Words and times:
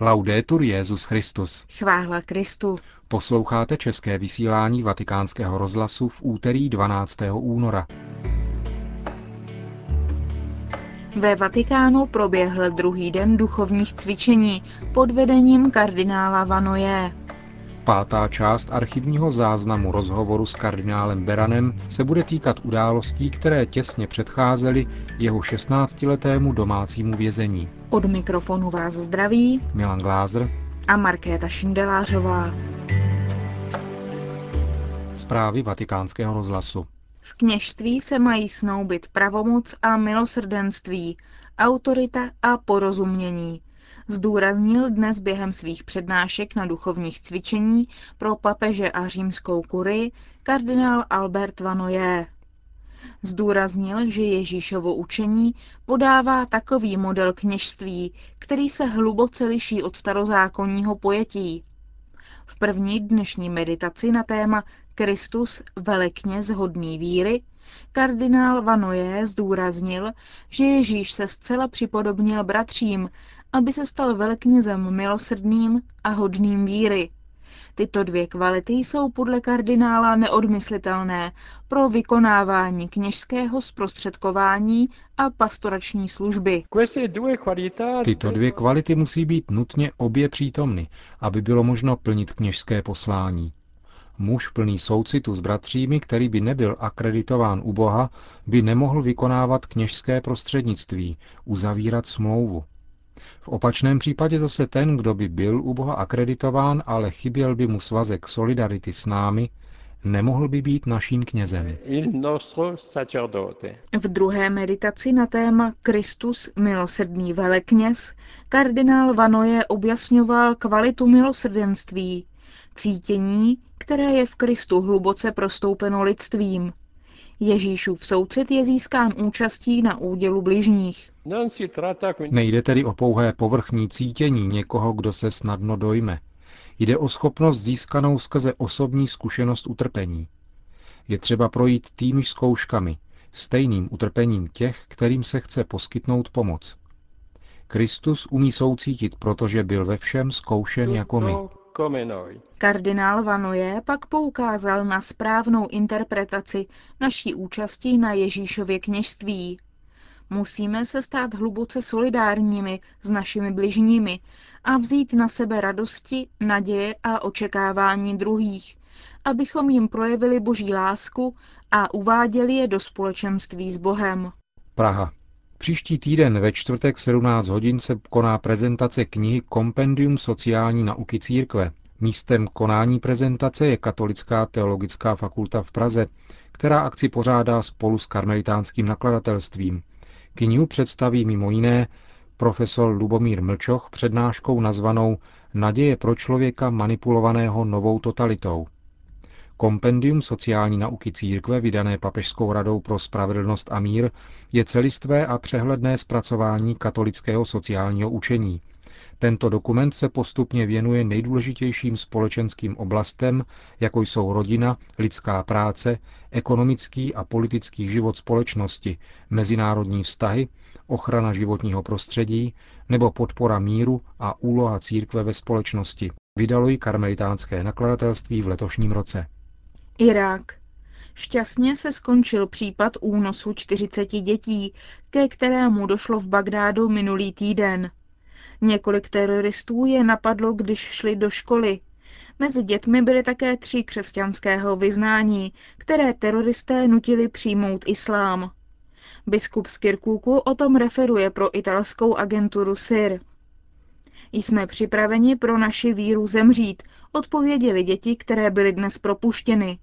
Laudetur 0.00 0.62
Jezus 0.62 1.04
Christus. 1.04 1.64
Chvála 1.78 2.22
Kristu. 2.22 2.76
Posloucháte 3.08 3.76
české 3.76 4.18
vysílání 4.18 4.82
Vatikánského 4.82 5.58
rozhlasu 5.58 6.08
v 6.08 6.22
úterý 6.22 6.68
12. 6.68 7.16
února. 7.32 7.86
Ve 11.16 11.36
Vatikánu 11.36 12.06
proběhl 12.06 12.70
druhý 12.70 13.10
den 13.10 13.36
duchovních 13.36 13.92
cvičení 13.92 14.62
pod 14.94 15.10
vedením 15.10 15.70
kardinála 15.70 16.44
Vanoje. 16.44 17.12
Pátá 17.88 18.28
část 18.28 18.72
archivního 18.72 19.32
záznamu 19.32 19.92
rozhovoru 19.92 20.46
s 20.46 20.54
kardinálem 20.54 21.24
Beranem 21.24 21.80
se 21.88 22.04
bude 22.04 22.24
týkat 22.24 22.60
událostí, 22.62 23.30
které 23.30 23.66
těsně 23.66 24.06
předcházely 24.06 24.86
jeho 25.18 25.38
16-letému 25.38 26.52
domácímu 26.52 27.16
vězení. 27.16 27.68
Od 27.90 28.04
mikrofonu 28.04 28.70
vás 28.70 28.94
zdraví 28.94 29.60
Milan 29.74 29.98
Glázer 29.98 30.50
a 30.88 30.96
Markéta 30.96 31.48
Šindelářová. 31.48 32.50
Zprávy 35.14 35.62
vatikánského 35.62 36.34
rozhlasu. 36.34 36.86
V 37.20 37.34
kněžství 37.34 38.00
se 38.00 38.18
mají 38.18 38.48
snoubit 38.48 39.08
pravomoc 39.12 39.74
a 39.82 39.96
milosrdenství, 39.96 41.16
autorita 41.58 42.30
a 42.42 42.58
porozumění, 42.58 43.60
zdůraznil 44.08 44.90
dnes 44.90 45.18
během 45.18 45.52
svých 45.52 45.84
přednášek 45.84 46.56
na 46.56 46.66
duchovních 46.66 47.20
cvičení 47.20 47.88
pro 48.18 48.36
papeže 48.36 48.90
a 48.90 49.08
římskou 49.08 49.62
kurii 49.62 50.12
kardinál 50.42 51.04
Albert 51.10 51.60
Vanoje. 51.60 52.26
Zdůraznil, 53.22 54.10
že 54.10 54.22
Ježíšovo 54.22 54.94
učení 54.94 55.54
podává 55.86 56.46
takový 56.46 56.96
model 56.96 57.32
kněžství, 57.32 58.12
který 58.38 58.68
se 58.68 58.84
hluboce 58.84 59.44
liší 59.44 59.82
od 59.82 59.96
starozákonního 59.96 60.96
pojetí. 60.96 61.64
V 62.46 62.58
první 62.58 63.00
dnešní 63.00 63.50
meditaci 63.50 64.12
na 64.12 64.22
téma 64.22 64.64
Kristus 64.94 65.62
velekněz 65.76 66.50
hodný 66.50 66.98
víry, 66.98 67.42
kardinál 67.92 68.62
Vanoje 68.62 69.26
zdůraznil, 69.26 70.12
že 70.48 70.64
Ježíš 70.64 71.12
se 71.12 71.28
zcela 71.28 71.68
připodobnil 71.68 72.44
bratřím, 72.44 73.10
aby 73.52 73.72
se 73.72 73.86
stal 73.86 74.14
veleknězem 74.14 74.90
milosrdným 74.90 75.80
a 76.04 76.10
hodným 76.10 76.64
víry. 76.64 77.10
Tyto 77.74 78.04
dvě 78.04 78.26
kvality 78.26 78.72
jsou 78.72 79.10
podle 79.10 79.40
kardinála 79.40 80.16
neodmyslitelné 80.16 81.32
pro 81.68 81.88
vykonávání 81.88 82.88
kněžského 82.88 83.60
zprostředkování 83.60 84.88
a 85.16 85.30
pastorační 85.30 86.08
služby. 86.08 86.62
Tyto 88.04 88.30
dvě 88.30 88.50
kvality 88.50 88.94
musí 88.94 89.24
být 89.24 89.50
nutně 89.50 89.92
obě 89.96 90.28
přítomny, 90.28 90.88
aby 91.20 91.42
bylo 91.42 91.64
možno 91.64 91.96
plnit 91.96 92.32
kněžské 92.32 92.82
poslání. 92.82 93.52
Muž 94.18 94.48
plný 94.48 94.78
soucitu 94.78 95.34
s 95.34 95.40
bratřími, 95.40 96.00
který 96.00 96.28
by 96.28 96.40
nebyl 96.40 96.76
akreditován 96.78 97.60
u 97.64 97.72
Boha, 97.72 98.10
by 98.46 98.62
nemohl 98.62 99.02
vykonávat 99.02 99.66
kněžské 99.66 100.20
prostřednictví, 100.20 101.16
uzavírat 101.44 102.06
smlouvu. 102.06 102.64
V 103.40 103.48
opačném 103.48 103.98
případě 103.98 104.38
zase 104.40 104.66
ten, 104.66 104.96
kdo 104.96 105.14
by 105.14 105.28
byl 105.28 105.60
u 105.60 105.74
Boha 105.74 105.94
akreditován, 105.94 106.82
ale 106.86 107.10
chyběl 107.10 107.56
by 107.56 107.66
mu 107.66 107.80
svazek 107.80 108.28
solidarity 108.28 108.92
s 108.92 109.06
námi, 109.06 109.48
nemohl 110.04 110.48
by 110.48 110.62
být 110.62 110.86
naším 110.86 111.22
knězem. 111.22 111.76
V 114.00 114.08
druhé 114.08 114.50
meditaci 114.50 115.12
na 115.12 115.26
téma 115.26 115.74
Kristus 115.82 116.50
milosrdný 116.56 117.32
velekněz 117.32 118.12
kardinál 118.48 119.14
Vanoje 119.14 119.66
objasňoval 119.66 120.54
kvalitu 120.54 121.06
milosrdenství, 121.06 122.26
cítění, 122.74 123.58
které 123.78 124.04
je 124.12 124.26
v 124.26 124.34
Kristu 124.34 124.80
hluboce 124.80 125.32
prostoupeno 125.32 126.02
lidstvím. 126.02 126.72
Ježíšův 127.40 128.06
soucit 128.06 128.50
je 128.50 128.64
získán 128.64 129.12
účastí 129.26 129.82
na 129.82 129.98
údělu 129.98 130.42
bližních. 130.42 131.10
Nejde 132.30 132.62
tedy 132.62 132.84
o 132.84 132.92
pouhé 132.92 133.32
povrchní 133.32 133.88
cítění 133.88 134.46
někoho, 134.46 134.92
kdo 134.92 135.12
se 135.12 135.30
snadno 135.30 135.76
dojme. 135.76 136.20
Jde 136.78 136.98
o 136.98 137.08
schopnost 137.08 137.58
získanou 137.58 138.18
skrze 138.18 138.54
osobní 138.56 139.06
zkušenost 139.06 139.66
utrpení. 139.66 140.28
Je 141.08 141.18
třeba 141.18 141.48
projít 141.48 141.90
týmž 141.96 142.28
zkouškami, 142.28 142.98
stejným 143.30 143.88
utrpením 143.90 144.48
těch, 144.48 144.84
kterým 144.88 145.24
se 145.24 145.40
chce 145.40 145.64
poskytnout 145.64 146.30
pomoc. 146.30 146.76
Kristus 147.66 148.26
umí 148.30 148.52
soucítit, 148.52 149.16
protože 149.16 149.64
byl 149.64 149.84
ve 149.84 149.96
všem 149.96 150.30
zkoušen 150.30 150.90
jako 150.90 151.20
my. 151.20 151.34
Kardinál 152.58 153.22
Vanoje 153.22 153.82
pak 153.84 154.06
poukázal 154.06 154.84
na 154.84 155.00
správnou 155.00 155.66
interpretaci 155.70 156.66
naší 157.00 157.34
účasti 157.34 157.98
na 157.98 158.12
Ježíšově 158.12 158.80
kněžství. 158.80 159.58
Musíme 160.30 160.84
se 160.84 161.02
stát 161.02 161.34
hluboce 161.34 161.82
solidárními 161.82 162.80
s 163.02 163.10
našimi 163.10 163.52
bližními 163.52 164.20
a 164.64 164.76
vzít 164.76 165.12
na 165.12 165.28
sebe 165.28 165.60
radosti, 165.60 166.28
naděje 166.40 166.94
a 167.02 167.22
očekávání 167.22 168.18
druhých, 168.18 168.78
abychom 169.24 169.70
jim 169.70 169.88
projevili 169.88 170.40
boží 170.40 170.74
lásku 170.74 171.36
a 171.70 171.94
uváděli 171.94 172.52
je 172.52 172.68
do 172.68 172.80
společenství 172.80 173.70
s 173.70 173.78
Bohem. 173.78 174.32
Praha. 174.74 175.17
Příští 175.58 175.98
týden 175.98 176.40
ve 176.40 176.52
čtvrtek 176.52 176.98
17 176.98 177.48
hodin 177.48 177.80
se 177.80 177.96
koná 178.10 178.38
prezentace 178.38 179.04
knihy 179.04 179.42
Kompendium 179.48 180.18
sociální 180.18 180.84
nauky 180.84 181.18
církve. 181.18 181.70
Místem 182.00 182.48
konání 182.52 182.98
prezentace 183.00 183.66
je 183.66 183.76
Katolická 183.76 184.46
teologická 184.46 185.14
fakulta 185.14 185.62
v 185.62 185.72
Praze, 185.72 186.06
která 186.52 186.80
akci 186.80 187.08
pořádá 187.08 187.62
spolu 187.62 187.98
s 187.98 188.06
karmelitánským 188.06 188.86
nakladatelstvím. 188.86 189.82
Knihu 190.34 190.66
představí 190.66 191.24
mimo 191.24 191.50
jiné 191.50 191.88
profesor 192.36 192.96
Lubomír 192.96 193.42
Mlčoch 193.42 193.88
přednáškou 193.90 194.60
nazvanou 194.60 195.18
Naděje 195.54 195.96
pro 195.96 196.14
člověka 196.14 196.70
manipulovaného 196.70 197.64
novou 197.64 197.98
totalitou. 197.98 198.66
Kompendium 199.60 200.22
sociální 200.22 200.78
nauky 200.78 201.12
církve, 201.12 201.60
vydané 201.60 201.98
Papežskou 201.98 202.52
radou 202.52 202.80
pro 202.80 202.98
spravedlnost 202.98 203.72
a 203.72 203.80
mír, 203.80 204.10
je 204.52 204.64
celistvé 204.64 205.26
a 205.26 205.38
přehledné 205.38 205.98
zpracování 205.98 206.74
katolického 206.74 207.44
sociálního 207.44 208.10
učení. 208.10 208.60
Tento 209.18 209.48
dokument 209.48 209.94
se 209.94 210.08
postupně 210.08 210.66
věnuje 210.66 211.04
nejdůležitějším 211.04 211.96
společenským 211.96 212.76
oblastem, 212.76 213.44
jako 213.80 214.00
jsou 214.02 214.32
rodina, 214.32 214.76
lidská 214.98 215.42
práce, 215.42 215.98
ekonomický 216.30 217.14
a 217.14 217.24
politický 217.24 217.88
život 217.88 218.16
společnosti, 218.16 218.98
mezinárodní 219.30 220.02
vztahy, 220.02 220.48
ochrana 220.86 221.32
životního 221.32 221.82
prostředí 221.82 222.54
nebo 222.88 223.10
podpora 223.10 223.58
míru 223.58 224.02
a 224.18 224.40
úloha 224.40 224.78
církve 224.78 225.22
ve 225.22 225.32
společnosti. 225.32 226.10
Vydalo 226.38 226.68
ji 226.68 226.78
karmelitánské 226.78 227.64
nakladatelství 227.64 228.42
v 228.42 228.48
letošním 228.48 228.92
roce. 228.92 229.26
Irák. 230.00 230.42
Šťastně 231.14 231.76
se 231.76 231.92
skončil 231.92 232.46
případ 232.46 232.92
únosu 233.00 233.52
40 233.52 234.04
dětí, 234.04 234.72
ke 235.10 235.28
kterému 235.28 235.86
došlo 235.86 236.20
v 236.20 236.28
Bagdádu 236.28 236.88
minulý 236.88 237.32
týden. 237.32 237.90
Několik 238.60 239.08
teroristů 239.08 239.84
je 239.86 240.04
napadlo, 240.04 240.52
když 240.52 240.78
šli 240.78 241.16
do 241.16 241.30
školy. 241.30 241.80
Mezi 242.38 242.62
dětmi 242.62 243.02
byly 243.02 243.22
také 243.22 243.56
tři 243.56 243.84
křesťanského 243.84 244.76
vyznání, 244.76 245.52
které 245.78 246.14
teroristé 246.14 246.88
nutili 246.88 247.28
přijmout 247.28 247.84
islám. 247.88 248.50
Biskup 249.26 249.66
z 249.66 249.78
Kirkuku 249.78 250.38
o 250.38 250.54
tom 250.54 250.76
referuje 250.76 251.30
pro 251.30 251.58
italskou 251.58 252.14
agenturu 252.14 252.74
SIR. 252.74 253.20
Jsme 254.32 254.66
připraveni 254.66 255.36
pro 255.36 255.58
naši 255.58 255.94
víru 255.94 256.26
zemřít, 256.26 256.82
odpověděli 257.12 257.82
děti, 257.82 258.16
které 258.16 258.50
byly 258.50 258.72
dnes 258.72 258.98
propuštěny. 258.98 259.78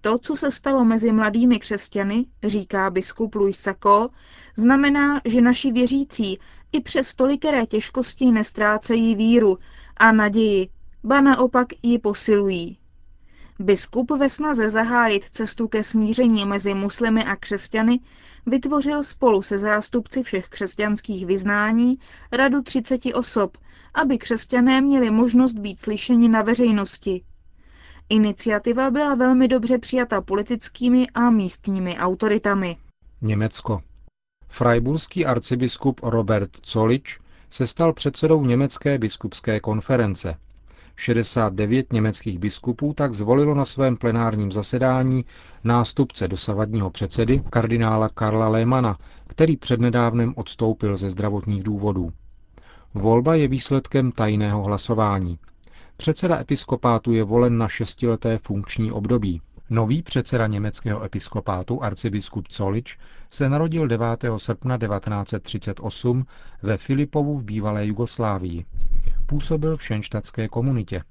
To, 0.00 0.18
co 0.18 0.36
se 0.36 0.50
stalo 0.50 0.84
mezi 0.84 1.12
mladými 1.12 1.58
křesťany, 1.58 2.26
říká 2.44 2.90
biskup 2.90 3.34
Luis 3.34 3.58
Sacco, 3.58 4.08
znamená, 4.56 5.20
že 5.24 5.40
naši 5.40 5.72
věřící 5.72 6.38
i 6.72 6.80
přes 6.80 7.14
tolikeré 7.14 7.66
těžkosti 7.66 8.30
nestrácejí 8.30 9.14
víru 9.14 9.58
a 9.96 10.12
naději, 10.12 10.68
ba 11.04 11.20
naopak 11.20 11.66
ji 11.82 11.98
posilují. 11.98 12.78
Biskup 13.58 14.10
ve 14.10 14.28
snaze 14.28 14.70
zahájit 14.70 15.24
cestu 15.24 15.68
ke 15.68 15.84
smíření 15.84 16.44
mezi 16.44 16.74
muslimy 16.74 17.24
a 17.24 17.36
křesťany 17.36 18.00
vytvořil 18.46 19.02
spolu 19.02 19.42
se 19.42 19.58
zástupci 19.58 20.22
všech 20.22 20.48
křesťanských 20.48 21.26
vyznání 21.26 21.98
radu 22.32 22.62
30 22.62 23.00
osob, 23.14 23.58
aby 23.94 24.18
křesťané 24.18 24.80
měli 24.80 25.10
možnost 25.10 25.52
být 25.52 25.80
slyšeni 25.80 26.28
na 26.28 26.42
veřejnosti. 26.42 27.24
Iniciativa 28.08 28.90
byla 28.90 29.14
velmi 29.14 29.48
dobře 29.48 29.78
přijata 29.78 30.20
politickými 30.20 31.06
a 31.14 31.30
místními 31.30 31.98
autoritami. 31.98 32.76
Německo. 33.22 33.82
Freiburský 34.48 35.26
arcibiskup 35.26 36.00
Robert 36.02 36.50
Zolič 36.66 37.18
se 37.50 37.66
stal 37.66 37.92
předsedou 37.92 38.44
Německé 38.44 38.98
biskupské 38.98 39.60
konference. 39.60 40.34
69 40.96 41.92
německých 41.92 42.38
biskupů 42.38 42.92
tak 42.92 43.14
zvolilo 43.14 43.54
na 43.54 43.64
svém 43.64 43.96
plenárním 43.96 44.52
zasedání 44.52 45.24
nástupce 45.64 46.28
dosavadního 46.28 46.90
předsedy 46.90 47.42
kardinála 47.50 48.08
Karla 48.08 48.48
Lehmana, 48.48 48.98
který 49.26 49.56
přednedávnem 49.56 50.34
odstoupil 50.36 50.96
ze 50.96 51.10
zdravotních 51.10 51.62
důvodů. 51.62 52.12
Volba 52.94 53.34
je 53.34 53.48
výsledkem 53.48 54.12
tajného 54.12 54.62
hlasování. 54.62 55.38
Předseda 55.96 56.40
episkopátu 56.40 57.12
je 57.12 57.24
volen 57.24 57.58
na 57.58 57.68
šestileté 57.68 58.38
funkční 58.38 58.92
období. 58.92 59.40
Nový 59.70 60.02
předseda 60.02 60.46
německého 60.46 61.04
episkopátu, 61.04 61.82
arcibiskup 61.82 62.48
Colič, 62.48 62.98
se 63.30 63.48
narodil 63.48 63.88
9. 63.88 64.24
srpna 64.36 64.78
1938 64.78 66.26
ve 66.62 66.76
Filipovu 66.76 67.36
v 67.36 67.44
bývalé 67.44 67.86
Jugoslávii. 67.86 68.64
Působil 69.26 69.76
v 69.76 69.82
šenštatské 69.82 70.48
komunitě. 70.48 71.02